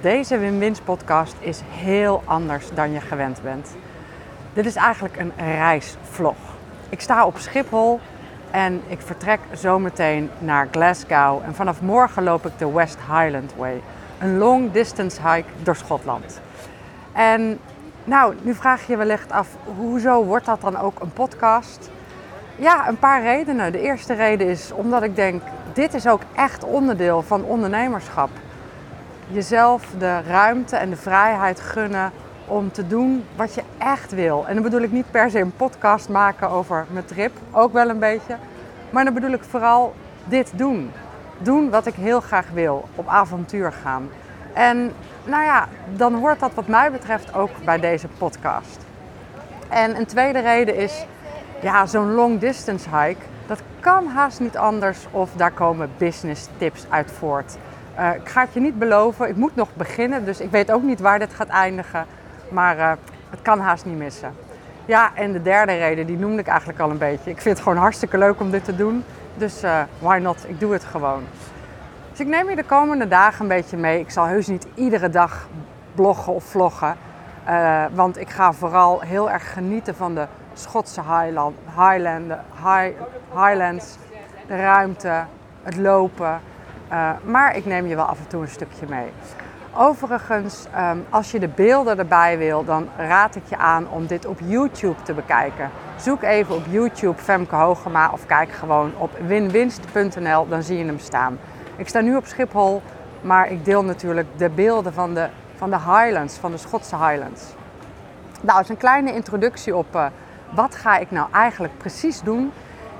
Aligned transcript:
deze 0.00 0.38
Win-Wins 0.38 0.80
podcast 0.80 1.36
is 1.40 1.60
heel 1.68 2.22
anders 2.24 2.66
dan 2.74 2.92
je 2.92 3.00
gewend 3.00 3.42
bent. 3.42 3.76
Dit 4.52 4.66
is 4.66 4.76
eigenlijk 4.76 5.16
een 5.16 5.32
reisvlog. 5.36 6.36
Ik 6.88 7.00
sta 7.00 7.26
op 7.26 7.38
Schiphol 7.38 8.00
en 8.50 8.82
ik 8.86 9.00
vertrek 9.00 9.40
zometeen 9.52 10.30
naar 10.38 10.68
Glasgow. 10.70 11.42
En 11.44 11.54
vanaf 11.54 11.80
morgen 11.80 12.22
loop 12.22 12.46
ik 12.46 12.58
de 12.58 12.72
West 12.72 12.98
Highland 13.08 13.54
Way. 13.56 13.82
Een 14.18 14.38
long 14.38 14.72
distance 14.72 15.20
hike 15.28 15.48
door 15.62 15.76
Schotland. 15.76 16.40
En 17.12 17.58
nou, 18.04 18.34
nu 18.42 18.54
vraag 18.54 18.86
je 18.86 18.92
je 18.92 18.98
wellicht 18.98 19.32
af, 19.32 19.48
hoezo 19.76 20.24
wordt 20.24 20.46
dat 20.46 20.60
dan 20.60 20.76
ook 20.76 21.00
een 21.00 21.12
podcast? 21.12 21.90
Ja, 22.56 22.88
een 22.88 22.98
paar 22.98 23.22
redenen. 23.22 23.72
De 23.72 23.80
eerste 23.80 24.14
reden 24.14 24.46
is 24.46 24.72
omdat 24.72 25.02
ik 25.02 25.16
denk, 25.16 25.42
dit 25.72 25.94
is 25.94 26.06
ook 26.06 26.22
echt 26.34 26.64
onderdeel 26.64 27.22
van 27.22 27.44
ondernemerschap 27.44 28.30
jezelf 29.28 29.84
de 29.98 30.20
ruimte 30.20 30.76
en 30.76 30.90
de 30.90 30.96
vrijheid 30.96 31.60
gunnen 31.60 32.12
om 32.46 32.72
te 32.72 32.86
doen 32.86 33.24
wat 33.36 33.54
je 33.54 33.62
echt 33.78 34.12
wil. 34.12 34.44
En 34.46 34.54
dan 34.54 34.62
bedoel 34.62 34.80
ik 34.80 34.92
niet 34.92 35.10
per 35.10 35.30
se 35.30 35.40
een 35.40 35.56
podcast 35.56 36.08
maken 36.08 36.50
over 36.50 36.86
mijn 36.90 37.04
trip, 37.04 37.32
ook 37.50 37.72
wel 37.72 37.88
een 37.88 37.98
beetje. 37.98 38.36
Maar 38.90 39.04
dan 39.04 39.14
bedoel 39.14 39.32
ik 39.32 39.44
vooral 39.44 39.94
dit 40.24 40.52
doen. 40.54 40.90
Doen 41.38 41.70
wat 41.70 41.86
ik 41.86 41.94
heel 41.94 42.20
graag 42.20 42.46
wil, 42.52 42.88
op 42.94 43.08
avontuur 43.08 43.72
gaan. 43.72 44.08
En 44.52 44.92
nou 45.24 45.44
ja, 45.44 45.68
dan 45.94 46.14
hoort 46.14 46.40
dat 46.40 46.54
wat 46.54 46.66
mij 46.66 46.92
betreft 46.92 47.34
ook 47.34 47.50
bij 47.64 47.80
deze 47.80 48.08
podcast. 48.18 48.84
En 49.68 49.96
een 49.96 50.06
tweede 50.06 50.38
reden 50.38 50.76
is, 50.76 51.06
ja, 51.62 51.86
zo'n 51.86 52.14
long 52.14 52.38
distance 52.38 52.88
hike, 52.98 53.20
dat 53.46 53.62
kan 53.80 54.06
haast 54.06 54.40
niet 54.40 54.56
anders 54.56 55.06
of 55.10 55.30
daar 55.36 55.52
komen 55.52 55.90
business 55.98 56.48
tips 56.58 56.86
uit 56.88 57.10
voort. 57.18 57.56
Uh, 57.98 58.14
ik 58.14 58.28
ga 58.28 58.40
het 58.40 58.52
je 58.52 58.60
niet 58.60 58.78
beloven. 58.78 59.28
Ik 59.28 59.36
moet 59.36 59.56
nog 59.56 59.68
beginnen, 59.74 60.24
dus 60.24 60.40
ik 60.40 60.50
weet 60.50 60.72
ook 60.72 60.82
niet 60.82 61.00
waar 61.00 61.18
dit 61.18 61.34
gaat 61.34 61.48
eindigen. 61.48 62.06
Maar 62.48 62.76
uh, 62.76 62.92
het 63.30 63.42
kan 63.42 63.60
haast 63.60 63.84
niet 63.84 63.98
missen. 63.98 64.34
Ja, 64.84 65.10
en 65.14 65.32
de 65.32 65.42
derde 65.42 65.72
reden, 65.72 66.06
die 66.06 66.18
noemde 66.18 66.40
ik 66.40 66.46
eigenlijk 66.46 66.80
al 66.80 66.90
een 66.90 66.98
beetje. 66.98 67.30
Ik 67.30 67.40
vind 67.40 67.54
het 67.56 67.62
gewoon 67.66 67.78
hartstikke 67.78 68.18
leuk 68.18 68.40
om 68.40 68.50
dit 68.50 68.64
te 68.64 68.76
doen. 68.76 69.04
Dus 69.36 69.64
uh, 69.64 69.80
why 69.98 70.18
not? 70.22 70.44
Ik 70.48 70.60
doe 70.60 70.72
het 70.72 70.84
gewoon. 70.84 71.22
Dus 72.10 72.20
ik 72.20 72.26
neem 72.26 72.50
je 72.50 72.56
de 72.56 72.64
komende 72.64 73.08
dagen 73.08 73.40
een 73.40 73.48
beetje 73.48 73.76
mee. 73.76 74.00
Ik 74.00 74.10
zal 74.10 74.24
heus 74.24 74.46
niet 74.46 74.66
iedere 74.74 75.10
dag 75.10 75.48
bloggen 75.94 76.32
of 76.32 76.44
vloggen. 76.44 76.96
want 77.92 78.18
ik 78.18 78.30
ga 78.30 78.52
vooral 78.52 79.00
heel 79.00 79.30
erg 79.30 79.52
genieten 79.52 79.94
van 79.94 80.14
de 80.14 80.26
Schotse 80.54 81.00
Highland, 81.00 81.56
Highland, 81.76 82.32
high, 82.64 82.90
Highlands. 83.34 83.96
De 84.46 84.56
ruimte, 84.56 85.24
het 85.62 85.76
lopen. 85.76 86.40
Uh, 86.92 87.10
maar 87.24 87.56
ik 87.56 87.66
neem 87.66 87.86
je 87.86 87.94
wel 87.96 88.04
af 88.04 88.18
en 88.18 88.26
toe 88.26 88.42
een 88.42 88.48
stukje 88.48 88.86
mee. 88.88 89.08
Overigens, 89.78 90.66
um, 90.78 91.04
als 91.10 91.30
je 91.30 91.38
de 91.38 91.48
beelden 91.48 91.98
erbij 91.98 92.38
wil, 92.38 92.64
dan 92.64 92.88
raad 92.96 93.36
ik 93.36 93.42
je 93.48 93.56
aan 93.56 93.88
om 93.88 94.06
dit 94.06 94.26
op 94.26 94.38
YouTube 94.44 95.02
te 95.02 95.12
bekijken. 95.12 95.70
Zoek 95.96 96.22
even 96.22 96.54
op 96.54 96.62
YouTube 96.70 97.22
Femke 97.22 97.54
Hogema 97.54 98.10
of 98.12 98.26
kijk 98.26 98.52
gewoon 98.52 98.92
op 98.98 99.10
winwinst.nl, 99.26 100.48
dan 100.48 100.62
zie 100.62 100.78
je 100.78 100.84
hem 100.84 100.98
staan. 100.98 101.38
Ik 101.76 101.88
sta 101.88 102.00
nu 102.00 102.16
op 102.16 102.26
Schiphol, 102.26 102.82
maar 103.20 103.50
ik 103.50 103.64
deel 103.64 103.84
natuurlijk 103.84 104.28
de 104.36 104.50
beelden 104.50 104.92
van 104.92 105.14
de, 105.14 105.28
van 105.56 105.70
de 105.70 105.76
Highlands, 105.76 106.36
van 106.36 106.50
de 106.50 106.56
Schotse 106.56 106.96
Highlands. 106.96 107.44
Nou, 108.40 108.60
is 108.60 108.68
een 108.68 108.76
kleine 108.76 109.14
introductie 109.14 109.76
op 109.76 109.94
uh, 109.94 110.06
wat 110.50 110.74
ga 110.74 110.98
ik 110.98 111.10
nou 111.10 111.28
eigenlijk 111.32 111.78
precies 111.78 112.20
doen 112.20 112.52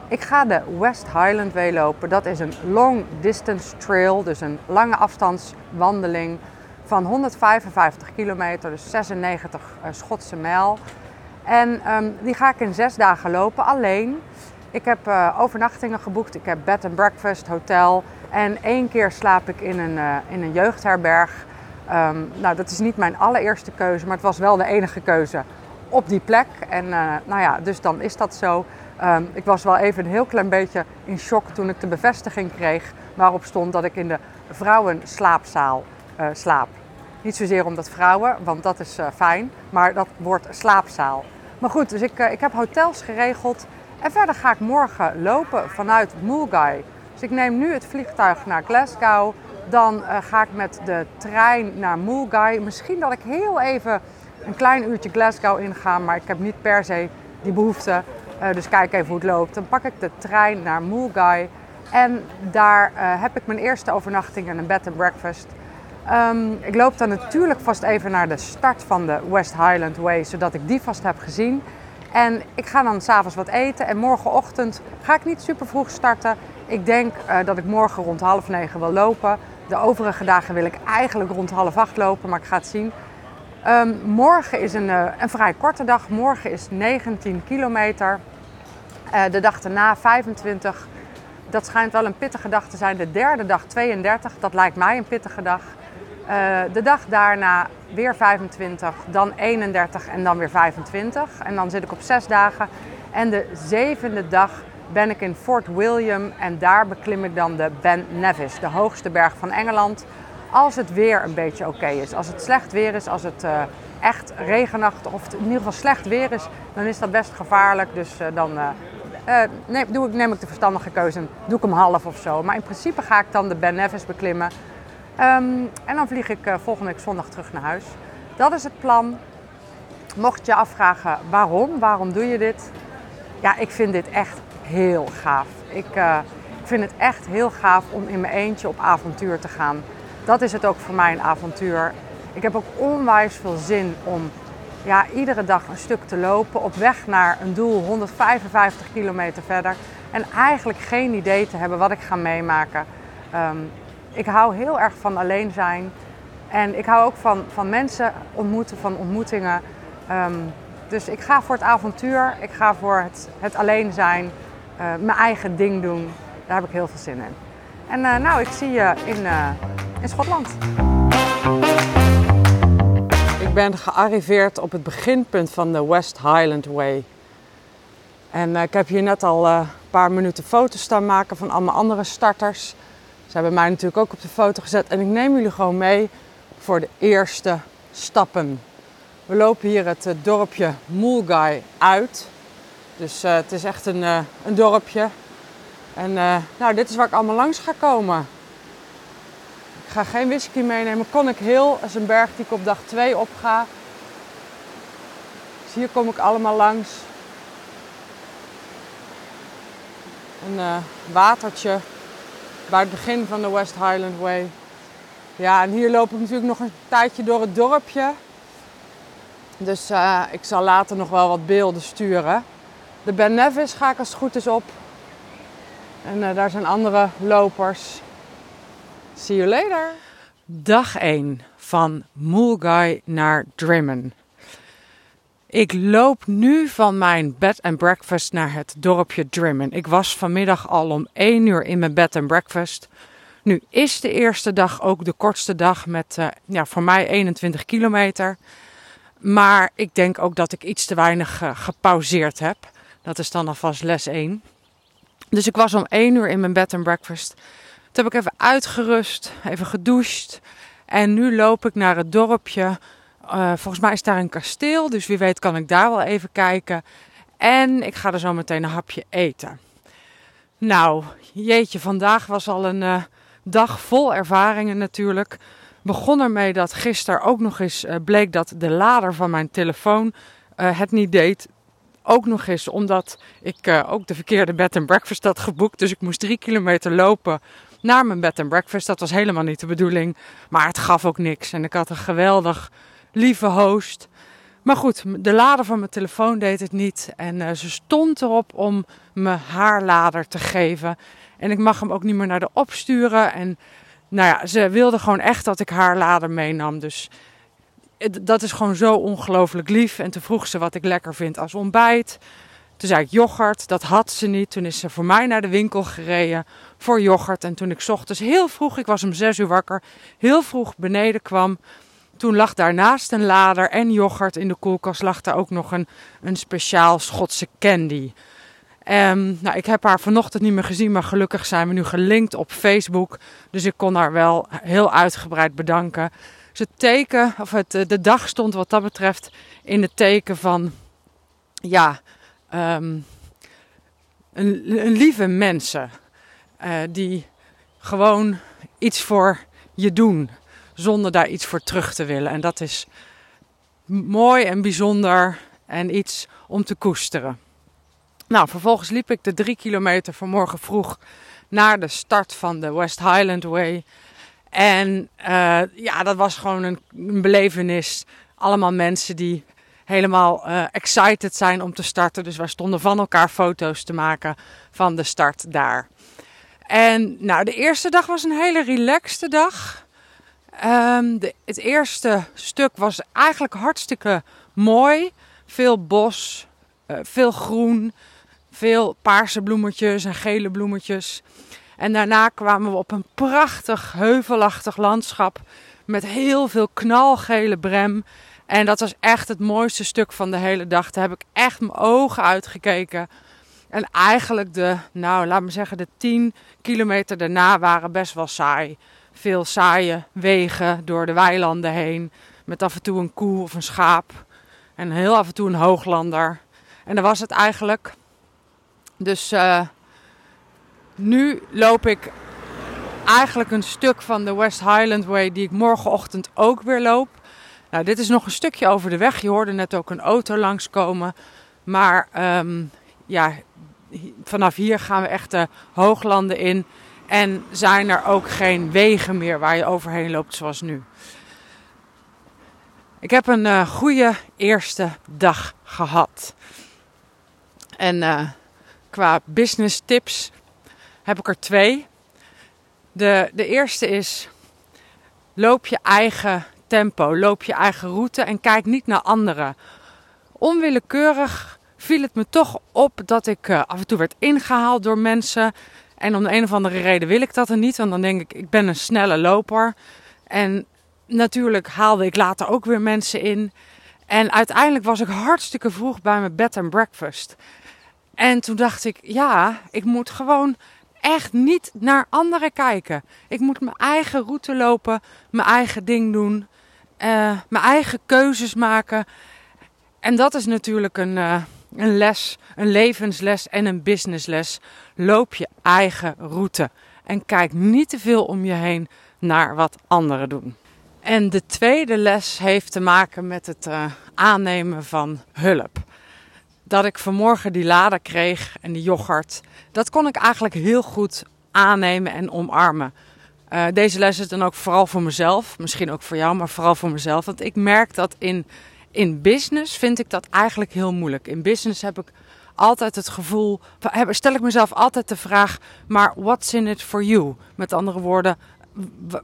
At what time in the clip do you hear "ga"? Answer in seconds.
0.20-0.44, 12.34-12.50, 44.34-44.52, 50.20-50.42, 72.66-72.82, 75.02-75.14, 82.44-82.56, 123.02-123.20, 152.00-152.16, 161.20-161.42, 162.50-162.74, 197.58-197.72, 199.92-200.04, 223.72-223.90, 267.94-268.12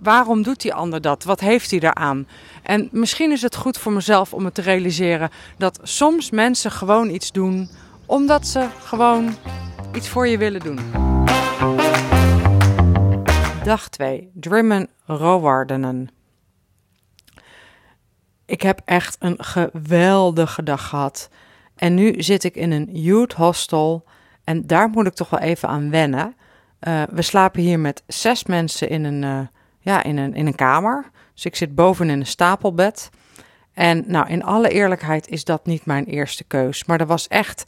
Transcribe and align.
waarom 0.00 0.42
doet 0.42 0.60
die 0.60 0.74
ander 0.74 1.00
dat? 1.00 1.24
Wat 1.24 1.40
heeft 1.40 1.70
hij 1.70 1.80
daaraan? 1.80 2.26
En 2.62 2.88
misschien 2.92 3.32
is 3.32 3.42
het 3.42 3.56
goed 3.56 3.78
voor 3.78 3.92
mezelf 3.92 4.34
om 4.34 4.44
het 4.44 4.54
te 4.54 4.62
realiseren 4.62 5.30
dat 5.58 5.80
soms 5.82 6.30
mensen 6.30 6.70
gewoon 6.70 7.10
iets 7.10 7.32
doen 7.32 7.70
omdat 8.06 8.46
ze 8.46 8.68
gewoon 8.80 9.34
iets 9.94 10.08
voor 10.08 10.28
je 10.28 10.38
willen 10.38 10.60
doen. 10.60 10.78
Dag 13.64 13.88
2. 13.88 14.30
Drimmen 14.34 14.88
Rowardenen. 15.06 16.08
Ik 18.46 18.62
heb 18.62 18.80
echt 18.84 19.16
een 19.18 19.44
geweldige 19.44 20.62
dag 20.62 20.88
gehad. 20.88 21.28
En 21.76 21.94
nu 21.94 22.22
zit 22.22 22.44
ik 22.44 22.54
in 22.54 22.70
een 22.70 22.88
youth 22.92 23.32
hostel. 23.32 24.04
En 24.44 24.66
daar 24.66 24.88
moet 24.88 25.06
ik 25.06 25.14
toch 25.14 25.30
wel 25.30 25.40
even 25.40 25.68
aan 25.68 25.90
wennen. 25.90 26.36
Uh, 26.88 27.02
we 27.10 27.22
slapen 27.22 27.62
hier 27.62 27.80
met 27.80 28.02
zes 28.06 28.44
mensen 28.44 28.88
in 28.88 29.04
een, 29.04 29.22
uh, 29.22 29.40
ja, 29.80 30.02
in, 30.02 30.16
een, 30.16 30.34
in 30.34 30.46
een 30.46 30.54
kamer. 30.54 31.10
Dus 31.34 31.44
ik 31.44 31.56
zit 31.56 31.74
boven 31.74 32.10
in 32.10 32.20
een 32.20 32.26
stapelbed. 32.26 33.10
En 33.72 34.04
nou, 34.06 34.28
in 34.28 34.44
alle 34.44 34.68
eerlijkheid 34.68 35.28
is 35.28 35.44
dat 35.44 35.66
niet 35.66 35.86
mijn 35.86 36.04
eerste 36.04 36.44
keus. 36.44 36.84
Maar 36.84 37.00
er 37.00 37.06
was 37.06 37.28
echt 37.28 37.64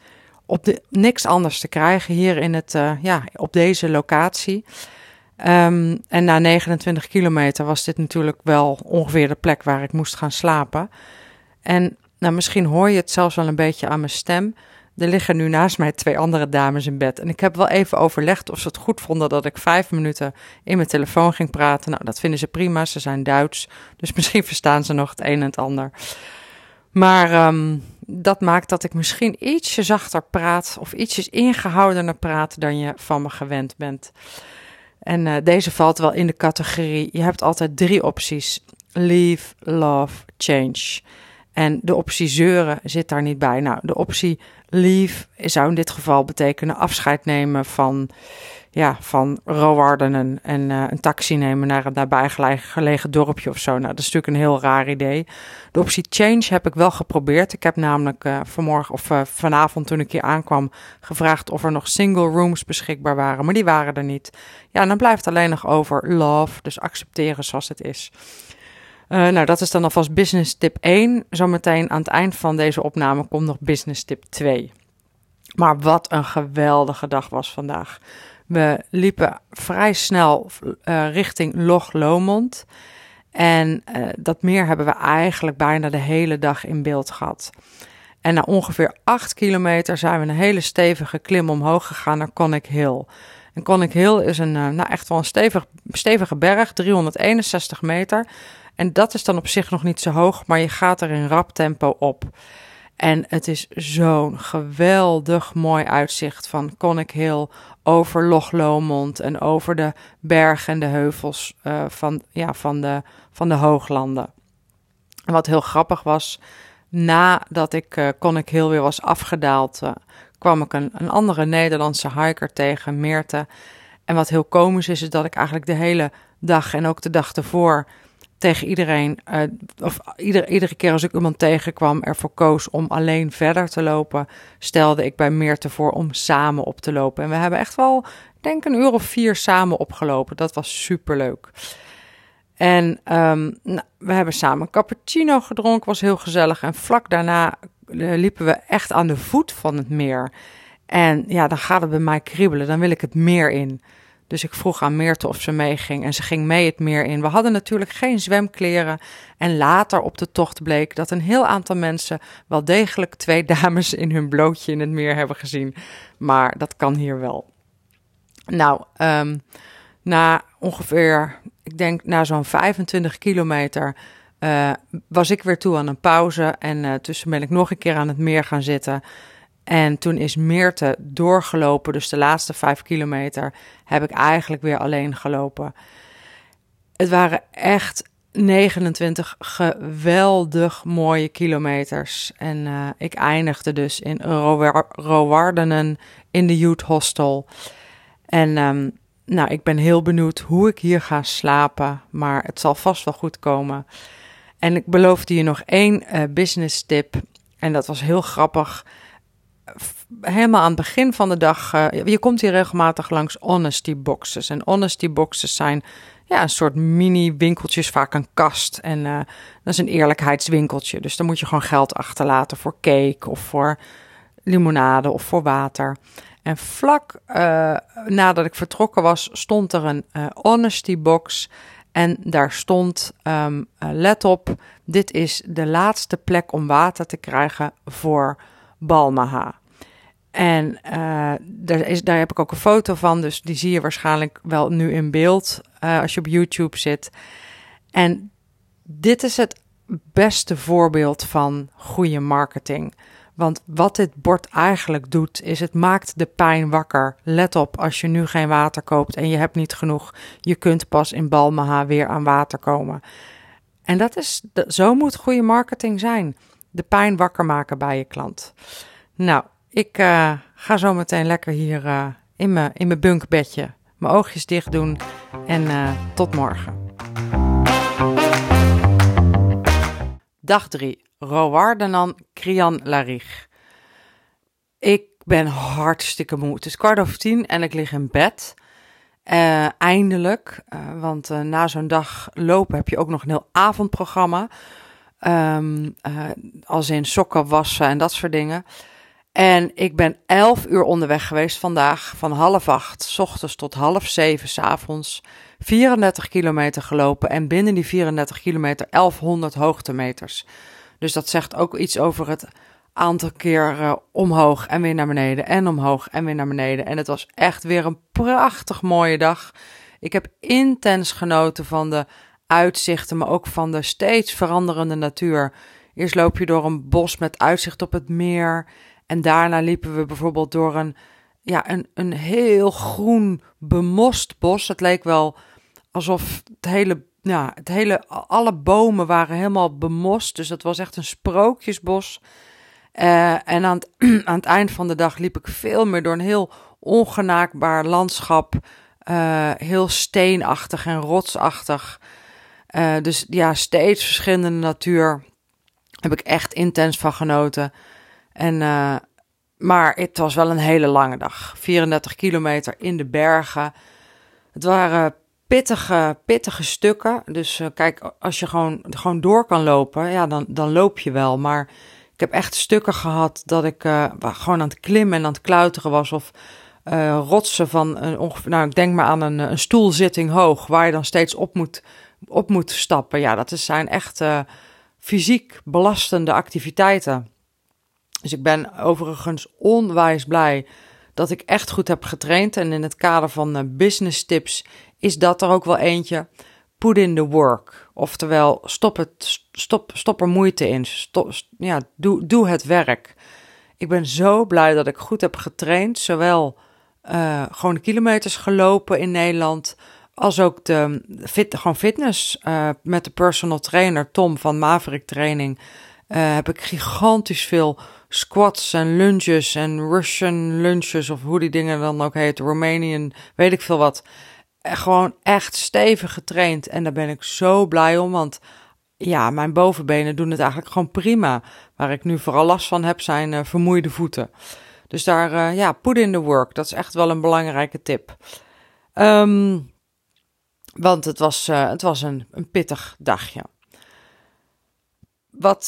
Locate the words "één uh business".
205.66-206.82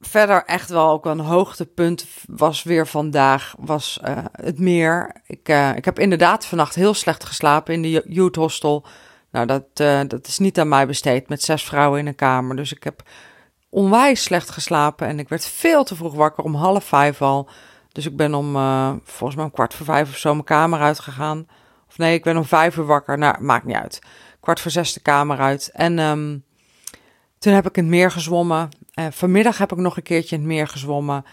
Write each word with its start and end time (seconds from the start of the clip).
verder 0.00 0.44
echt 0.44 0.68
wel 0.68 0.90
ook 0.90 1.06
een 1.06 1.20
hoogtepunt 1.20 2.06
was 2.26 2.62
weer 2.62 2.86
vandaag, 2.86 3.54
was 3.58 4.00
uh, 4.04 4.18
het 4.32 4.58
meer. 4.58 5.22
Ik, 5.26 5.48
ik 5.76 5.84
heb 5.84 5.98
inderdaad 5.98 6.46
vannacht 6.46 6.74
heel 6.74 6.94
slecht 6.94 7.24
geslapen 7.24 7.74
in 7.74 7.82
de 7.82 8.04
youth 8.08 8.36
hostel. 8.36 8.86
Nou, 9.30 9.46
dat, 9.46 9.76
dat 10.10 10.26
is 10.26 10.38
niet 10.38 10.58
aan 10.58 10.68
mij 10.68 10.86
besteed 10.86 11.28
met 11.28 11.42
zes 11.42 11.64
vrouwen 11.64 11.98
in 11.98 12.06
een 12.06 12.14
kamer. 12.14 12.56
Dus 12.56 12.72
ik 12.72 12.84
heb 12.84 13.02
onwijs 13.68 14.22
slecht 14.22 14.50
geslapen 14.50 15.06
en 15.06 15.18
ik 15.18 15.28
werd 15.28 15.46
veel 15.46 15.84
te 15.84 15.96
vroeg 15.96 16.14
wakker, 16.14 16.44
om 16.44 16.54
half 16.54 16.84
vijf 16.84 17.22
al. 17.22 17.48
Dus 17.92 18.06
ik 18.06 18.16
ben 18.16 18.34
om, 18.34 18.52
volgens 19.04 19.34
mij 19.34 19.44
om 19.44 19.50
kwart 19.50 19.74
voor 19.74 19.86
vijf 19.86 20.08
of 20.08 20.16
zo 20.16 20.32
mijn 20.32 20.44
kamer 20.44 20.80
uitgegaan. 20.80 21.46
Of 21.92 21.98
nee, 21.98 22.14
ik 22.14 22.22
ben 22.22 22.36
om 22.36 22.44
vijf 22.44 22.76
uur 22.76 22.84
wakker. 22.84 23.18
Nou, 23.18 23.42
maakt 23.42 23.64
niet 23.64 23.76
uit. 23.76 23.98
Kwart 24.40 24.60
voor 24.60 24.70
zes 24.70 24.92
de 24.92 25.00
kamer 25.00 25.38
uit. 25.38 25.70
En 25.72 25.98
um, 25.98 26.44
toen 27.38 27.52
heb 27.52 27.66
ik 27.66 27.76
in 27.76 27.82
het 27.82 27.92
meer 27.92 28.10
gezwommen. 28.10 28.68
Vanmiddag 29.10 29.58
heb 29.58 29.72
ik 29.72 29.78
nog 29.78 29.96
een 29.96 30.02
keertje 30.02 30.36
in 30.36 30.42
het 30.42 30.50
meer 30.50 30.68
gezwommen. 30.68 31.24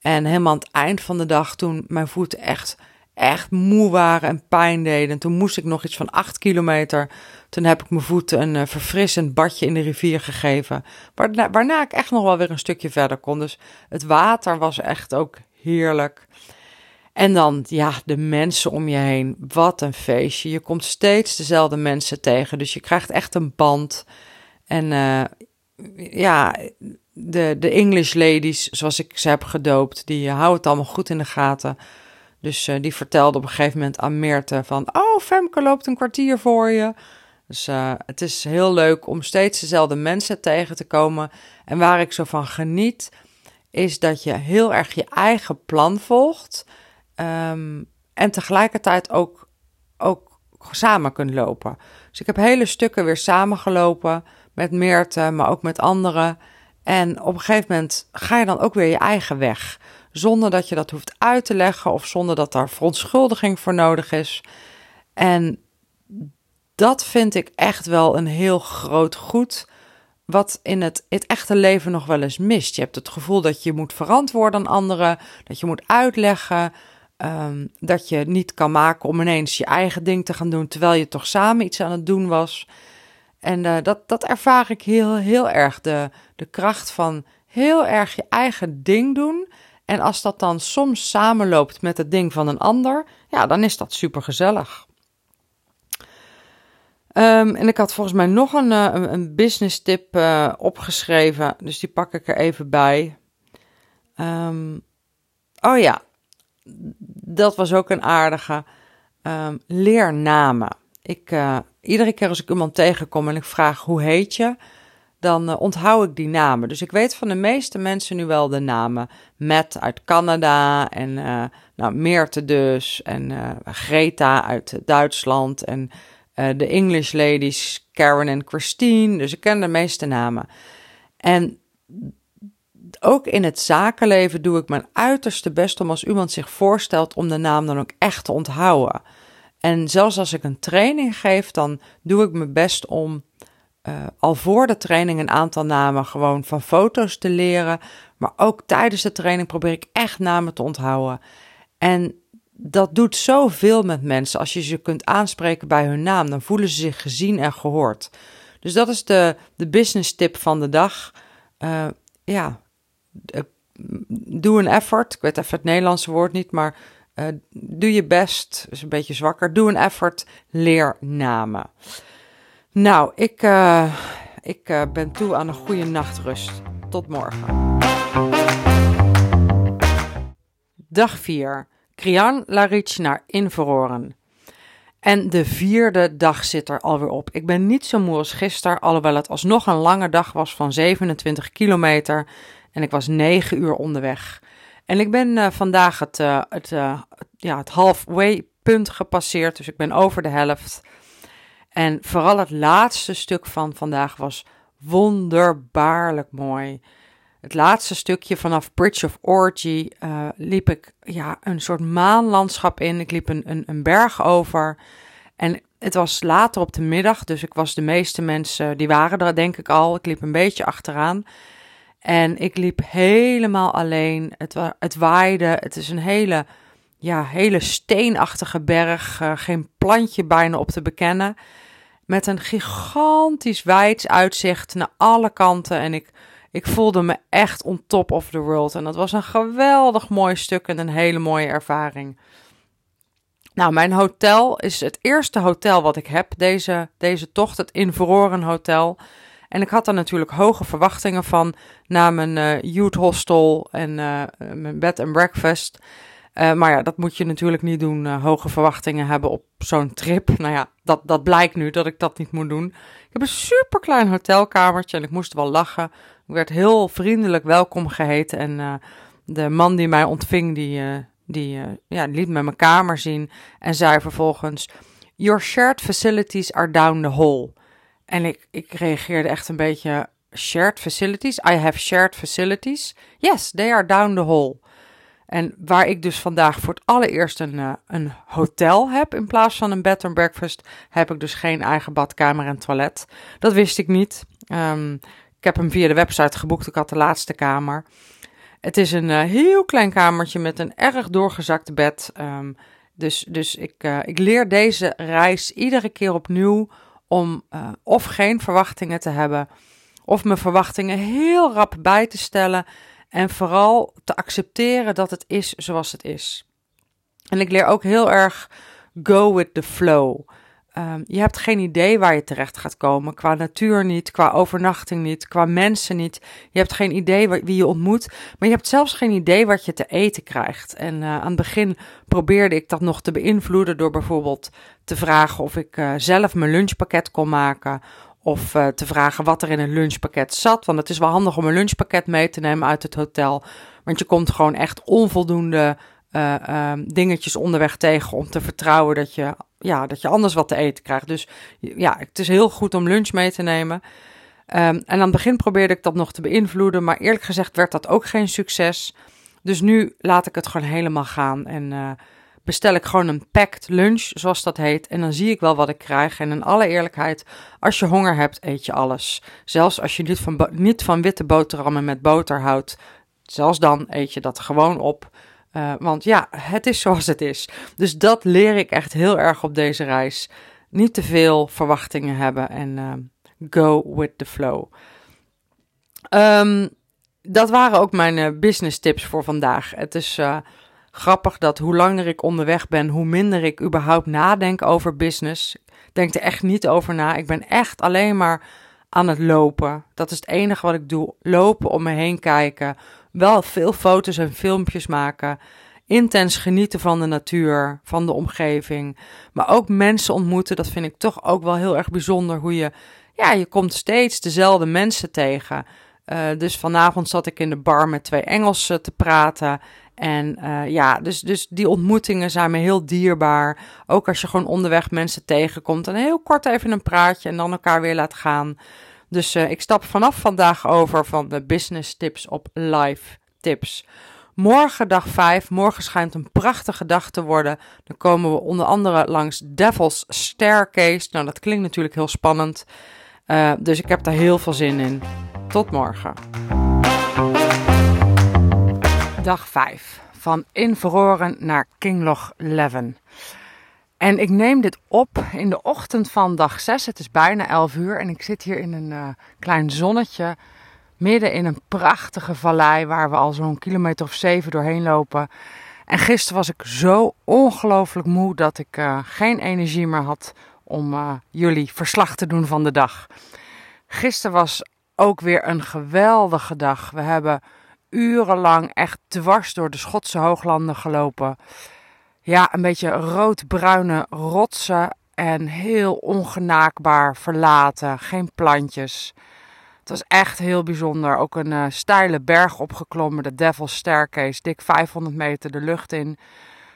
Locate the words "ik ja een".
210.70-211.60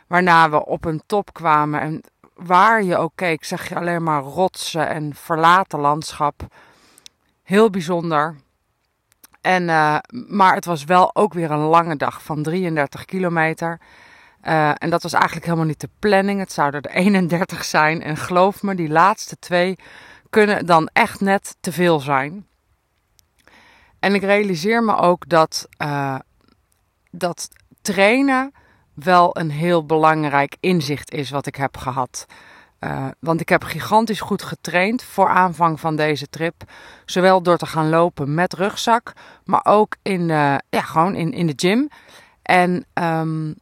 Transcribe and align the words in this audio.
Waarna 0.07 0.51
we 0.51 0.67
op 0.67 0.85
een 0.85 1.03
top 1.07 1.33
kwamen 1.33 1.81
en 1.81 2.01
waar 2.35 2.83
je 2.83 2.97
ook 2.97 3.13
keek, 3.15 3.45
zag 3.45 3.69
je 3.69 3.77
alleen 3.77 4.03
maar 4.03 4.23
rotsen 4.23 4.89
en 4.89 5.15
verlaten 5.15 5.81
landschap. 5.81 6.43
Heel 7.43 7.71
bijzonder. 7.71 8.37
En, 9.41 9.63
uh, 9.63 9.97
maar 10.29 10.55
het 10.55 10.65
was 10.65 10.85
wel 10.85 11.15
ook 11.15 11.33
weer 11.33 11.51
een 11.51 11.59
lange 11.59 11.97
dag 11.97 12.23
van 12.23 12.43
33 12.43 13.05
kilometer. 13.05 13.81
Uh, 14.45 14.71
en 14.75 14.91
dat 14.91 15.03
was 15.03 15.13
eigenlijk 15.13 15.45
helemaal 15.45 15.67
niet 15.67 15.81
de 15.81 15.89
planning. 15.99 16.41
Het 16.41 16.53
zouden 16.53 16.83
er 16.83 16.91
31 16.91 17.65
zijn. 17.77 18.03
En 18.03 18.17
geloof 18.17 18.63
me, 18.63 18.75
die 18.75 18.89
laatste 18.89 19.39
twee 19.39 19.79
kunnen 20.31 20.67
dan 20.67 20.91
echt 20.93 21.21
net 21.21 21.57
te 21.61 21.73
veel 21.73 22.01
zijn. 22.01 22.47
En 23.99 24.15
ik 24.15 24.23
realiseer 24.23 24.83
me 24.83 24.97
ook 24.97 25.29
dat, 25.29 25.69
uh, 25.83 26.19
dat 27.11 27.49
trainen 27.83 28.53
wel 28.95 29.37
een 29.37 29.51
heel 29.51 29.87
belangrijk 29.87 30.57
inzicht 30.61 31.13
is 31.13 31.31
wat 31.31 31.47
ik 31.47 31.57
heb 31.57 31.77
gehad. 31.77 32.27
Uh, 32.81 33.09
want 33.19 33.41
ik 33.41 33.49
heb 33.49 33.65
gigantisch 33.65 34.21
goed 34.21 34.43
getraind 34.43 35.03
voor 35.03 35.29
aanvang 35.29 35.81
van 35.81 35.97
deze 35.97 36.29
trip. 36.29 36.55
Zowel 37.05 37.43
door 37.43 37.57
te 37.57 37.67
gaan 37.67 37.89
lopen 37.89 38.35
met 38.35 38.53
rugzak, 38.53 39.13
maar 39.45 39.65
ook 39.65 39.97
in, 40.03 40.27
ja, 40.27 40.61
gewoon 40.71 41.15
in, 41.15 41.33
in 41.33 41.47
de 41.47 41.53
gym. 41.57 41.89
En 42.43 42.85
um, 42.95 43.57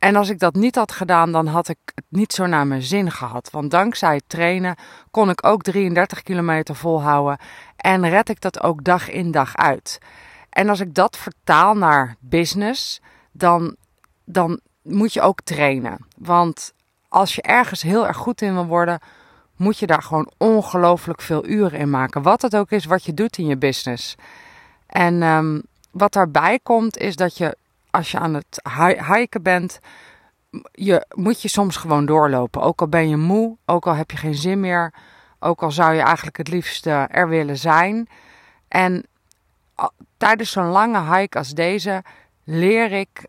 en 0.00 0.16
als 0.16 0.28
ik 0.28 0.38
dat 0.38 0.54
niet 0.54 0.74
had 0.74 0.92
gedaan, 0.92 1.32
dan 1.32 1.46
had 1.46 1.68
ik 1.68 1.78
het 1.94 2.04
niet 2.08 2.32
zo 2.32 2.46
naar 2.46 2.66
mijn 2.66 2.82
zin 2.82 3.10
gehad. 3.10 3.50
Want 3.50 3.70
dankzij 3.70 4.14
het 4.14 4.24
trainen 4.26 4.76
kon 5.10 5.30
ik 5.30 5.46
ook 5.46 5.62
33 5.62 6.22
kilometer 6.22 6.76
volhouden. 6.76 7.38
En 7.76 8.08
red 8.08 8.28
ik 8.28 8.40
dat 8.40 8.62
ook 8.62 8.84
dag 8.84 9.10
in 9.10 9.30
dag 9.30 9.56
uit. 9.56 9.98
En 10.50 10.68
als 10.68 10.80
ik 10.80 10.94
dat 10.94 11.16
vertaal 11.16 11.74
naar 11.74 12.16
business, 12.18 13.00
dan, 13.32 13.76
dan 14.24 14.60
moet 14.82 15.12
je 15.12 15.20
ook 15.20 15.40
trainen. 15.40 16.06
Want 16.16 16.72
als 17.08 17.34
je 17.34 17.42
ergens 17.42 17.82
heel 17.82 18.06
erg 18.06 18.16
goed 18.16 18.42
in 18.42 18.54
wil 18.54 18.66
worden, 18.66 19.00
moet 19.56 19.78
je 19.78 19.86
daar 19.86 20.02
gewoon 20.02 20.30
ongelooflijk 20.36 21.20
veel 21.20 21.46
uren 21.46 21.78
in 21.78 21.90
maken. 21.90 22.22
Wat 22.22 22.42
het 22.42 22.56
ook 22.56 22.70
is 22.70 22.84
wat 22.84 23.04
je 23.04 23.14
doet 23.14 23.38
in 23.38 23.46
je 23.46 23.56
business. 23.56 24.14
En 24.86 25.22
um, 25.22 25.62
wat 25.90 26.12
daarbij 26.12 26.58
komt, 26.62 26.96
is 26.96 27.16
dat 27.16 27.36
je 27.36 27.56
als 27.90 28.10
je 28.10 28.18
aan 28.18 28.34
het 28.34 28.60
hiken 29.06 29.42
bent, 29.42 29.78
je, 30.72 31.06
moet 31.14 31.42
je 31.42 31.48
soms 31.48 31.76
gewoon 31.76 32.06
doorlopen. 32.06 32.62
Ook 32.62 32.80
al 32.80 32.88
ben 32.88 33.08
je 33.08 33.16
moe, 33.16 33.56
ook 33.66 33.86
al 33.86 33.94
heb 33.94 34.10
je 34.10 34.16
geen 34.16 34.34
zin 34.34 34.60
meer, 34.60 34.94
ook 35.38 35.62
al 35.62 35.70
zou 35.70 35.94
je 35.94 36.00
eigenlijk 36.00 36.36
het 36.36 36.48
liefst 36.48 36.86
er 36.86 37.28
willen 37.28 37.58
zijn. 37.58 38.08
En 38.68 39.06
tijdens 40.16 40.50
zo'n 40.50 40.66
lange 40.66 41.16
hike 41.16 41.38
als 41.38 41.50
deze 41.50 42.02
leer 42.44 42.92
ik 42.92 43.26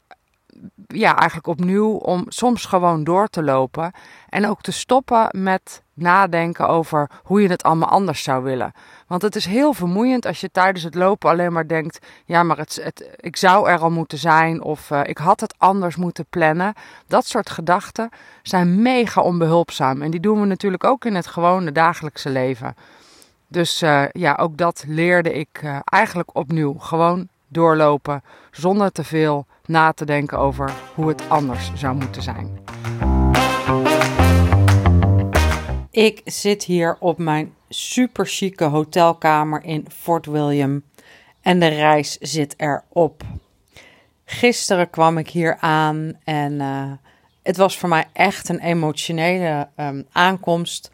ja, 0.87 1.17
eigenlijk 1.17 1.47
opnieuw 1.47 1.91
om 1.91 2.25
soms 2.27 2.65
gewoon 2.65 3.03
door 3.03 3.27
te 3.27 3.43
lopen. 3.43 3.91
En 4.29 4.47
ook 4.47 4.61
te 4.61 4.71
stoppen 4.71 5.29
met 5.31 5.83
nadenken 6.01 6.67
over 6.67 7.09
hoe 7.23 7.41
je 7.41 7.49
het 7.49 7.63
allemaal 7.63 7.89
anders 7.89 8.23
zou 8.23 8.43
willen. 8.43 8.73
Want 9.07 9.21
het 9.21 9.35
is 9.35 9.45
heel 9.45 9.73
vermoeiend 9.73 10.25
als 10.25 10.41
je 10.41 10.51
tijdens 10.51 10.83
het 10.83 10.95
lopen 10.95 11.29
alleen 11.29 11.53
maar 11.53 11.67
denkt: 11.67 11.99
ja, 12.25 12.43
maar 12.43 12.57
het, 12.57 12.79
het, 12.83 13.09
ik 13.15 13.35
zou 13.35 13.69
er 13.69 13.79
al 13.79 13.91
moeten 13.91 14.17
zijn 14.17 14.61
of 14.61 14.89
uh, 14.89 14.99
ik 15.03 15.17
had 15.17 15.39
het 15.39 15.55
anders 15.57 15.95
moeten 15.95 16.25
plannen. 16.29 16.73
Dat 17.07 17.25
soort 17.25 17.49
gedachten 17.49 18.09
zijn 18.41 18.81
mega 18.81 19.21
onbehulpzaam. 19.21 20.01
En 20.01 20.11
die 20.11 20.19
doen 20.19 20.39
we 20.39 20.45
natuurlijk 20.45 20.83
ook 20.83 21.05
in 21.05 21.15
het 21.15 21.27
gewone 21.27 21.71
dagelijkse 21.71 22.29
leven. 22.29 22.75
Dus 23.47 23.83
uh, 23.83 24.03
ja, 24.11 24.35
ook 24.35 24.57
dat 24.57 24.83
leerde 24.87 25.33
ik 25.33 25.61
uh, 25.63 25.79
eigenlijk 25.83 26.35
opnieuw. 26.35 26.73
Gewoon 26.79 27.27
doorlopen 27.47 28.23
zonder 28.51 28.91
te 28.91 29.03
veel 29.03 29.45
na 29.65 29.91
te 29.91 30.05
denken 30.05 30.37
over 30.37 30.73
hoe 30.95 31.07
het 31.07 31.29
anders 31.29 31.71
zou 31.75 31.95
moeten 31.95 32.21
zijn. 32.21 32.59
Ik 35.91 36.21
zit 36.25 36.63
hier 36.63 36.97
op 36.99 37.17
mijn 37.17 37.53
super 37.69 38.25
chique 38.25 38.65
hotelkamer 38.65 39.63
in 39.63 39.85
Fort 39.89 40.25
William 40.25 40.83
en 41.41 41.59
de 41.59 41.67
reis 41.67 42.17
zit 42.17 42.53
erop. 42.57 43.23
Gisteren 44.25 44.89
kwam 44.89 45.17
ik 45.17 45.29
hier 45.29 45.57
aan 45.59 46.13
en 46.23 46.53
uh, 46.53 46.91
het 47.43 47.57
was 47.57 47.77
voor 47.77 47.89
mij 47.89 48.05
echt 48.13 48.49
een 48.49 48.59
emotionele 48.59 49.67
um, 49.77 50.07
aankomst. 50.11 50.91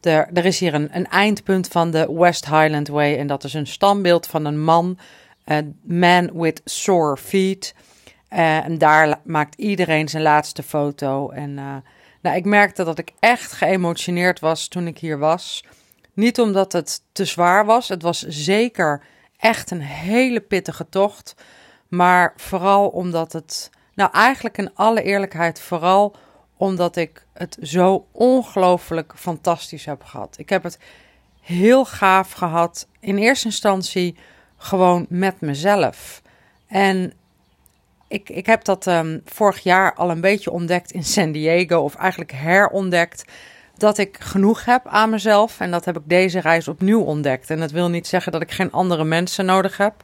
Er, 0.00 0.44
is 0.44 0.60
hier 0.60 0.74
een, 0.74 0.96
een, 0.96 1.06
eindpunt 1.06 1.68
van 1.68 1.90
de 1.90 2.12
West 2.12 2.44
Highland 2.44 2.88
Way 2.88 3.18
en 3.18 3.26
dat 3.26 3.44
is 3.44 3.54
een 3.54 3.66
standbeeld 3.66 4.26
van 4.26 4.44
een 4.44 4.64
man, 4.64 4.98
man 5.82 6.30
with 6.32 6.60
sore 6.64 7.16
feet. 7.16 7.74
Uh, 8.32 8.64
en 8.64 8.78
daar 8.78 9.20
maakt 9.24 9.54
iedereen 9.54 10.08
zijn 10.08 10.22
laatste 10.22 10.62
foto 10.62 11.30
en... 11.30 11.82
Nou, 12.28 12.40
ik 12.40 12.46
merkte 12.46 12.84
dat 12.84 12.98
ik 12.98 13.12
echt 13.18 13.52
geëmotioneerd 13.52 14.40
was 14.40 14.68
toen 14.68 14.86
ik 14.86 14.98
hier 14.98 15.18
was. 15.18 15.64
Niet 16.12 16.40
omdat 16.40 16.72
het 16.72 17.02
te 17.12 17.24
zwaar 17.24 17.64
was. 17.64 17.88
Het 17.88 18.02
was 18.02 18.22
zeker 18.22 19.02
echt 19.36 19.70
een 19.70 19.80
hele 19.80 20.40
pittige 20.40 20.88
tocht. 20.88 21.34
Maar 21.88 22.32
vooral 22.36 22.88
omdat 22.88 23.32
het. 23.32 23.70
Nou, 23.94 24.10
eigenlijk 24.12 24.58
in 24.58 24.74
alle 24.74 25.02
eerlijkheid, 25.02 25.60
vooral 25.60 26.16
omdat 26.56 26.96
ik 26.96 27.26
het 27.32 27.56
zo 27.62 28.06
ongelooflijk 28.12 29.12
fantastisch 29.16 29.84
heb 29.84 30.04
gehad. 30.04 30.38
Ik 30.38 30.48
heb 30.48 30.62
het 30.62 30.78
heel 31.40 31.84
gaaf 31.84 32.32
gehad. 32.32 32.86
In 33.00 33.18
eerste 33.18 33.46
instantie 33.46 34.16
gewoon 34.56 35.06
met 35.08 35.40
mezelf. 35.40 36.22
En 36.66 37.12
ik, 38.08 38.28
ik 38.28 38.46
heb 38.46 38.64
dat 38.64 38.86
um, 38.86 39.22
vorig 39.24 39.58
jaar 39.58 39.94
al 39.94 40.10
een 40.10 40.20
beetje 40.20 40.50
ontdekt 40.50 40.92
in 40.92 41.04
San 41.04 41.32
Diego, 41.32 41.76
of 41.76 41.94
eigenlijk 41.94 42.32
herontdekt. 42.32 43.24
Dat 43.76 43.98
ik 43.98 44.16
genoeg 44.20 44.64
heb 44.64 44.86
aan 44.86 45.10
mezelf. 45.10 45.60
En 45.60 45.70
dat 45.70 45.84
heb 45.84 45.96
ik 45.96 46.02
deze 46.04 46.40
reis 46.40 46.68
opnieuw 46.68 47.00
ontdekt. 47.00 47.50
En 47.50 47.58
dat 47.58 47.70
wil 47.70 47.88
niet 47.88 48.06
zeggen 48.06 48.32
dat 48.32 48.42
ik 48.42 48.50
geen 48.50 48.72
andere 48.72 49.04
mensen 49.04 49.44
nodig 49.44 49.76
heb. 49.76 49.94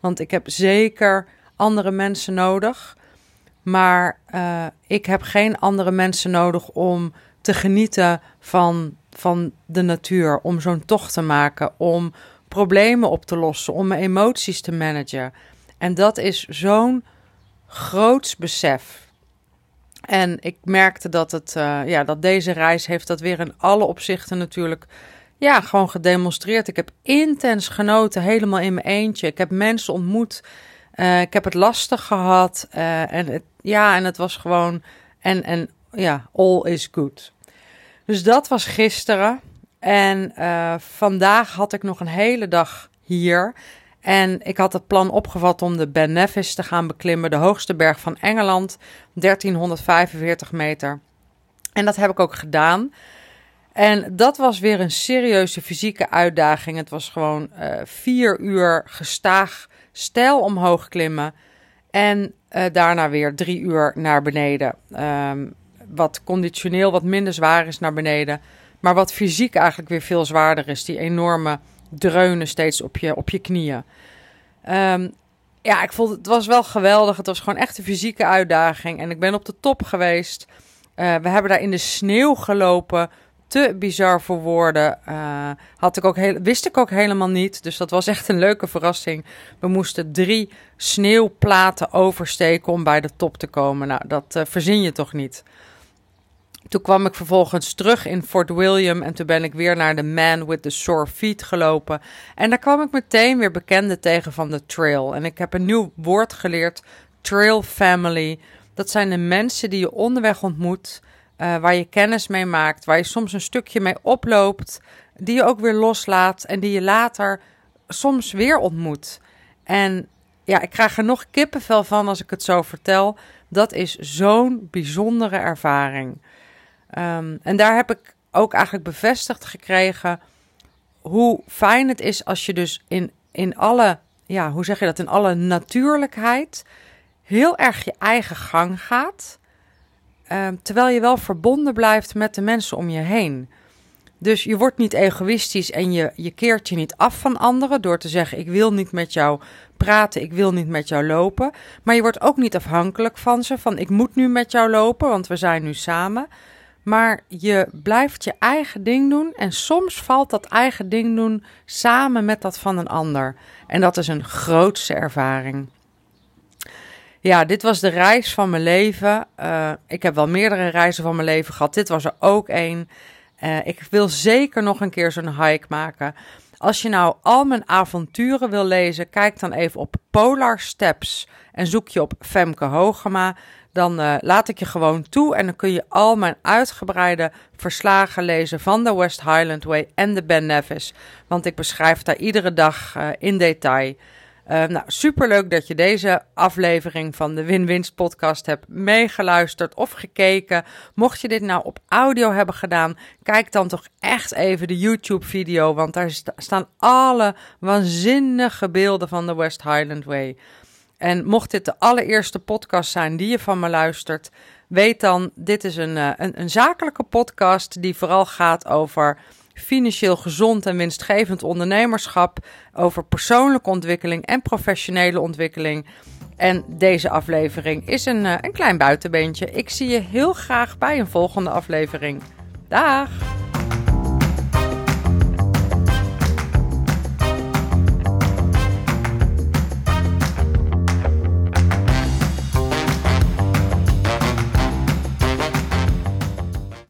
Want 0.00 0.20
ik 0.20 0.30
heb 0.30 0.50
zeker 0.50 1.26
andere 1.56 1.90
mensen 1.90 2.34
nodig. 2.34 2.96
Maar 3.62 4.18
uh, 4.34 4.66
ik 4.86 5.06
heb 5.06 5.22
geen 5.22 5.58
andere 5.58 5.90
mensen 5.90 6.30
nodig 6.30 6.68
om 6.68 7.12
te 7.40 7.54
genieten 7.54 8.20
van, 8.40 8.96
van 9.10 9.52
de 9.66 9.82
natuur. 9.82 10.38
Om 10.42 10.60
zo'n 10.60 10.84
tocht 10.84 11.12
te 11.12 11.22
maken. 11.22 11.72
Om 11.76 12.12
problemen 12.48 13.10
op 13.10 13.24
te 13.24 13.36
lossen. 13.36 13.74
Om 13.74 13.86
mijn 13.86 14.02
emoties 14.02 14.60
te 14.60 14.72
managen. 14.72 15.32
En 15.78 15.94
dat 15.94 16.18
is 16.18 16.44
zo'n 16.44 17.04
groots 17.74 18.36
besef. 18.36 19.06
En 20.00 20.36
ik 20.40 20.56
merkte 20.64 21.08
dat, 21.08 21.30
het, 21.30 21.54
uh, 21.56 21.80
ja, 21.86 22.04
dat 22.04 22.22
deze 22.22 22.52
reis 22.52 22.86
heeft 22.86 23.06
dat 23.06 23.20
weer 23.20 23.40
in 23.40 23.54
alle 23.56 23.84
opzichten 23.84 24.38
natuurlijk 24.38 24.86
ja, 25.36 25.60
gewoon 25.60 25.90
gedemonstreerd. 25.90 26.68
Ik 26.68 26.76
heb 26.76 26.90
intens 27.02 27.68
genoten, 27.68 28.22
helemaal 28.22 28.60
in 28.60 28.74
mijn 28.74 28.86
eentje. 28.86 29.26
Ik 29.26 29.38
heb 29.38 29.50
mensen 29.50 29.94
ontmoet. 29.94 30.42
Uh, 30.94 31.20
ik 31.20 31.32
heb 31.32 31.44
het 31.44 31.54
lastig 31.54 32.04
gehad. 32.04 32.68
Uh, 32.74 33.12
en 33.12 33.26
het, 33.26 33.42
ja, 33.60 33.96
en 33.96 34.04
het 34.04 34.16
was 34.16 34.36
gewoon. 34.36 34.82
En, 35.20 35.42
en 35.42 35.70
ja, 35.92 36.26
all 36.32 36.60
is 36.62 36.88
good. 36.92 37.32
Dus 38.06 38.22
dat 38.22 38.48
was 38.48 38.64
gisteren. 38.64 39.40
En 39.78 40.32
vandaag 40.78 41.52
had 41.52 41.72
ik 41.72 41.82
nog 41.82 42.00
een 42.00 42.06
hele 42.06 42.48
dag 42.48 42.90
hier. 43.02 43.54
En 44.04 44.40
ik 44.42 44.56
had 44.56 44.72
het 44.72 44.86
plan 44.86 45.10
opgevat 45.10 45.62
om 45.62 45.76
de 45.76 45.88
Ben 45.88 46.12
Nevis 46.12 46.54
te 46.54 46.62
gaan 46.62 46.86
beklimmen, 46.86 47.30
de 47.30 47.36
hoogste 47.36 47.74
berg 47.74 48.00
van 48.00 48.16
Engeland, 48.16 48.78
1345 49.12 50.52
meter. 50.52 51.00
En 51.72 51.84
dat 51.84 51.96
heb 51.96 52.10
ik 52.10 52.20
ook 52.20 52.34
gedaan. 52.34 52.92
En 53.72 54.16
dat 54.16 54.36
was 54.36 54.58
weer 54.58 54.80
een 54.80 54.90
serieuze 54.90 55.62
fysieke 55.62 56.10
uitdaging. 56.10 56.76
Het 56.76 56.90
was 56.90 57.08
gewoon 57.08 57.50
uh, 57.58 57.76
vier 57.84 58.40
uur 58.40 58.82
gestaag 58.86 59.68
stijl 59.92 60.40
omhoog 60.40 60.88
klimmen. 60.88 61.34
En 61.90 62.32
uh, 62.52 62.64
daarna 62.72 63.10
weer 63.10 63.34
drie 63.34 63.60
uur 63.60 63.92
naar 63.94 64.22
beneden. 64.22 64.74
Um, 65.30 65.54
wat 65.94 66.20
conditioneel 66.24 66.90
wat 66.90 67.02
minder 67.02 67.32
zwaar 67.32 67.66
is 67.66 67.78
naar 67.78 67.92
beneden. 67.92 68.40
Maar 68.80 68.94
wat 68.94 69.12
fysiek 69.12 69.54
eigenlijk 69.54 69.88
weer 69.88 70.00
veel 70.00 70.24
zwaarder 70.24 70.68
is. 70.68 70.84
Die 70.84 70.98
enorme 70.98 71.58
dreunen 71.98 72.48
steeds 72.48 72.82
op 72.82 72.96
je, 72.96 73.16
op 73.16 73.30
je 73.30 73.38
knieën. 73.38 73.82
Um, 74.68 75.12
ja, 75.62 75.82
ik 75.82 75.92
vond 75.92 76.10
het 76.10 76.26
was 76.26 76.46
wel 76.46 76.62
geweldig. 76.62 77.16
Het 77.16 77.26
was 77.26 77.40
gewoon 77.40 77.58
echt 77.58 77.78
een 77.78 77.84
fysieke 77.84 78.24
uitdaging. 78.24 79.00
En 79.00 79.10
ik 79.10 79.18
ben 79.18 79.34
op 79.34 79.44
de 79.44 79.54
top 79.60 79.82
geweest. 79.82 80.46
Uh, 80.96 81.14
we 81.14 81.28
hebben 81.28 81.50
daar 81.50 81.60
in 81.60 81.70
de 81.70 81.78
sneeuw 81.78 82.34
gelopen. 82.34 83.10
Te 83.46 83.76
bizar 83.78 84.20
voor 84.20 84.40
woorden. 84.40 84.98
Uh, 85.08 85.50
had 85.76 85.96
ik 85.96 86.04
ook 86.04 86.16
heel, 86.16 86.38
wist 86.42 86.66
ik 86.66 86.76
ook 86.76 86.90
helemaal 86.90 87.28
niet. 87.28 87.62
Dus 87.62 87.76
dat 87.76 87.90
was 87.90 88.06
echt 88.06 88.28
een 88.28 88.38
leuke 88.38 88.66
verrassing. 88.66 89.24
We 89.58 89.68
moesten 89.68 90.12
drie 90.12 90.50
sneeuwplaten 90.76 91.92
oversteken 91.92 92.72
om 92.72 92.84
bij 92.84 93.00
de 93.00 93.10
top 93.16 93.36
te 93.36 93.46
komen. 93.46 93.88
Nou, 93.88 94.00
dat 94.06 94.34
uh, 94.36 94.42
verzin 94.46 94.82
je 94.82 94.92
toch 94.92 95.12
niet. 95.12 95.42
Toen 96.74 96.82
kwam 96.82 97.06
ik 97.06 97.14
vervolgens 97.14 97.74
terug 97.74 98.06
in 98.06 98.22
Fort 98.22 98.50
William 98.50 99.02
en 99.02 99.14
toen 99.14 99.26
ben 99.26 99.44
ik 99.44 99.54
weer 99.54 99.76
naar 99.76 99.96
de 99.96 100.02
Man 100.02 100.46
with 100.46 100.62
the 100.62 100.70
Sore 100.70 101.06
Feet 101.06 101.42
gelopen. 101.42 102.00
En 102.34 102.50
daar 102.50 102.58
kwam 102.58 102.80
ik 102.80 102.90
meteen 102.90 103.38
weer 103.38 103.50
bekenden 103.50 104.00
tegen 104.00 104.32
van 104.32 104.50
de 104.50 104.66
trail. 104.66 105.14
En 105.14 105.24
ik 105.24 105.38
heb 105.38 105.54
een 105.54 105.64
nieuw 105.64 105.92
woord 105.94 106.32
geleerd, 106.32 106.82
trail 107.20 107.62
family. 107.62 108.38
Dat 108.74 108.90
zijn 108.90 109.10
de 109.10 109.16
mensen 109.16 109.70
die 109.70 109.78
je 109.78 109.90
onderweg 109.90 110.42
ontmoet, 110.42 111.02
uh, 111.38 111.56
waar 111.56 111.74
je 111.74 111.84
kennis 111.84 112.28
mee 112.28 112.46
maakt, 112.46 112.84
waar 112.84 112.96
je 112.96 113.04
soms 113.04 113.32
een 113.32 113.40
stukje 113.40 113.80
mee 113.80 113.96
oploopt, 114.02 114.80
die 115.16 115.34
je 115.34 115.44
ook 115.44 115.60
weer 115.60 115.74
loslaat 115.74 116.44
en 116.44 116.60
die 116.60 116.72
je 116.72 116.82
later 116.82 117.40
soms 117.88 118.32
weer 118.32 118.58
ontmoet. 118.58 119.20
En 119.64 120.08
ja, 120.44 120.60
ik 120.60 120.70
krijg 120.70 120.96
er 120.98 121.04
nog 121.04 121.24
kippenvel 121.30 121.84
van 121.84 122.08
als 122.08 122.22
ik 122.22 122.30
het 122.30 122.42
zo 122.42 122.62
vertel. 122.62 123.16
Dat 123.48 123.72
is 123.72 123.96
zo'n 123.96 124.68
bijzondere 124.70 125.36
ervaring. 125.36 126.18
Um, 126.98 127.38
en 127.42 127.56
daar 127.56 127.76
heb 127.76 127.90
ik 127.90 128.14
ook 128.30 128.52
eigenlijk 128.52 128.84
bevestigd 128.84 129.44
gekregen 129.44 130.20
hoe 131.00 131.40
fijn 131.46 131.88
het 131.88 132.00
is 132.00 132.24
als 132.24 132.46
je 132.46 132.52
dus 132.52 132.84
in, 132.88 133.10
in 133.30 133.56
alle, 133.56 133.98
ja, 134.26 134.50
hoe 134.50 134.64
zeg 134.64 134.78
je 134.78 134.84
dat, 134.84 134.98
in 134.98 135.08
alle 135.08 135.34
natuurlijkheid 135.34 136.64
heel 137.22 137.56
erg 137.56 137.84
je 137.84 137.94
eigen 137.98 138.36
gang 138.36 138.82
gaat. 138.82 139.38
Um, 140.32 140.62
terwijl 140.62 140.88
je 140.88 141.00
wel 141.00 141.16
verbonden 141.16 141.74
blijft 141.74 142.14
met 142.14 142.34
de 142.34 142.42
mensen 142.42 142.76
om 142.76 142.88
je 142.88 143.00
heen. 143.00 143.48
Dus 144.18 144.44
je 144.44 144.56
wordt 144.56 144.78
niet 144.78 144.92
egoïstisch 144.92 145.70
en 145.70 145.92
je, 145.92 146.12
je 146.14 146.30
keert 146.30 146.68
je 146.68 146.76
niet 146.76 146.96
af 146.96 147.18
van 147.18 147.36
anderen 147.36 147.82
door 147.82 147.98
te 147.98 148.08
zeggen: 148.08 148.38
Ik 148.38 148.48
wil 148.48 148.72
niet 148.72 148.92
met 148.92 149.12
jou 149.12 149.40
praten, 149.76 150.22
ik 150.22 150.32
wil 150.32 150.52
niet 150.52 150.68
met 150.68 150.88
jou 150.88 151.06
lopen. 151.06 151.52
Maar 151.82 151.94
je 151.94 152.00
wordt 152.00 152.20
ook 152.20 152.36
niet 152.36 152.56
afhankelijk 152.56 153.18
van 153.18 153.42
ze: 153.42 153.58
van 153.58 153.78
ik 153.78 153.88
moet 153.88 154.14
nu 154.14 154.28
met 154.28 154.52
jou 154.52 154.70
lopen, 154.70 155.08
want 155.08 155.26
we 155.26 155.36
zijn 155.36 155.62
nu 155.62 155.74
samen. 155.74 156.28
Maar 156.84 157.20
je 157.28 157.68
blijft 157.72 158.24
je 158.24 158.34
eigen 158.38 158.82
ding 158.82 159.10
doen. 159.10 159.32
En 159.36 159.52
soms 159.52 160.02
valt 160.02 160.30
dat 160.30 160.46
eigen 160.46 160.88
ding 160.88 161.16
doen 161.16 161.44
samen 161.64 162.24
met 162.24 162.42
dat 162.42 162.58
van 162.58 162.78
een 162.78 162.86
ander. 162.86 163.36
En 163.66 163.80
dat 163.80 163.96
is 163.96 164.08
een 164.08 164.24
grootste 164.24 164.94
ervaring. 164.94 165.68
Ja, 167.20 167.44
dit 167.44 167.62
was 167.62 167.80
de 167.80 167.88
reis 167.88 168.34
van 168.34 168.50
mijn 168.50 168.62
leven. 168.62 169.26
Uh, 169.40 169.72
ik 169.86 170.02
heb 170.02 170.14
wel 170.14 170.28
meerdere 170.28 170.68
reizen 170.68 171.02
van 171.02 171.14
mijn 171.14 171.28
leven 171.28 171.54
gehad. 171.54 171.74
Dit 171.74 171.88
was 171.88 172.04
er 172.04 172.14
ook 172.18 172.48
één. 172.48 172.88
Uh, 173.42 173.66
ik 173.66 173.86
wil 173.90 174.08
zeker 174.08 174.62
nog 174.62 174.80
een 174.80 174.90
keer 174.90 175.12
zo'n 175.12 175.44
hike 175.44 175.66
maken. 175.68 176.14
Als 176.56 176.82
je 176.82 176.88
nou 176.88 177.14
al 177.22 177.44
mijn 177.44 177.68
avonturen 177.68 178.50
wil 178.50 178.64
lezen, 178.64 179.10
kijk 179.10 179.38
dan 179.38 179.52
even 179.52 179.80
op 179.80 179.94
Polar 180.10 180.60
Steps 180.60 181.28
en 181.52 181.66
zoek 181.66 181.88
je 181.88 182.02
op 182.02 182.12
Femke 182.20 182.64
Hogema 182.64 183.36
dan 183.74 184.00
uh, 184.00 184.14
laat 184.20 184.48
ik 184.48 184.58
je 184.58 184.64
gewoon 184.64 185.08
toe 185.08 185.36
en 185.36 185.44
dan 185.46 185.56
kun 185.56 185.72
je 185.72 185.84
al 185.88 186.16
mijn 186.16 186.36
uitgebreide 186.42 187.32
verslagen 187.56 188.22
lezen 188.22 188.60
van 188.60 188.84
de 188.84 188.94
West 188.94 189.22
Highland 189.22 189.64
Way 189.64 189.88
en 189.94 190.14
de 190.14 190.24
Ben 190.24 190.46
Nevis. 190.46 190.94
Want 191.26 191.46
ik 191.46 191.54
beschrijf 191.54 192.02
daar 192.02 192.16
iedere 192.16 192.52
dag 192.52 192.94
uh, 192.96 193.08
in 193.18 193.38
detail 193.38 193.94
Uh, 194.50 194.64
nou, 194.64 194.84
superleuk 194.86 195.50
dat 195.50 195.66
je 195.66 195.74
deze 195.74 196.22
aflevering 196.34 197.16
van 197.16 197.34
de 197.34 197.44
Win-Winst 197.44 197.94
podcast 197.94 198.46
hebt 198.46 198.68
meegeluisterd 198.68 199.74
of 199.74 199.90
gekeken. 199.90 200.64
Mocht 200.94 201.20
je 201.20 201.28
dit 201.28 201.42
nou 201.42 201.64
op 201.64 201.78
audio 201.88 202.32
hebben 202.32 202.54
gedaan, 202.54 202.98
kijk 203.22 203.52
dan 203.52 203.68
toch 203.68 203.86
echt 204.00 204.34
even 204.34 204.68
de 204.68 204.78
YouTube-video, 204.78 205.74
want 205.74 205.94
daar 205.94 206.10
staan 206.36 206.68
alle 206.78 207.34
waanzinnige 207.58 208.70
beelden 208.70 209.08
van 209.08 209.26
de 209.26 209.34
West 209.34 209.62
Highland 209.62 210.04
Way. 210.04 210.36
En 211.04 211.24
mocht 211.24 211.50
dit 211.50 211.64
de 211.64 211.78
allereerste 211.78 212.38
podcast 212.38 212.90
zijn 212.90 213.16
die 213.16 213.28
je 213.28 213.38
van 213.38 213.58
me 213.58 213.68
luistert, 213.68 214.30
weet 214.68 215.00
dan, 215.00 215.30
dit 215.34 215.64
is 215.64 215.76
een, 215.76 215.96
eh, 215.96 216.10
een, 216.16 216.40
een 216.40 216.50
zakelijke 216.50 217.02
podcast 217.02 217.82
die 217.82 217.96
vooral 217.96 218.26
gaat 218.26 218.66
over 218.66 219.18
financieel 219.54 220.16
gezond 220.16 220.66
en 220.66 220.76
winstgevend 220.76 221.42
ondernemerschap, 221.42 222.38
over 222.74 223.04
persoonlijke 223.04 223.70
ontwikkeling 223.70 224.26
en 224.26 224.42
professionele 224.42 225.20
ontwikkeling. 225.20 225.86
En 226.36 226.64
deze 226.68 227.10
aflevering 227.10 227.88
is 227.88 228.06
een, 228.06 228.26
eh, 228.26 228.34
een 228.40 228.52
klein 228.52 228.78
buitenbeentje. 228.78 229.50
Ik 229.50 229.70
zie 229.70 229.88
je 229.88 230.00
heel 230.00 230.32
graag 230.32 230.78
bij 230.78 230.98
een 230.98 231.08
volgende 231.08 231.50
aflevering. 231.50 232.22
Dag! 232.68 233.43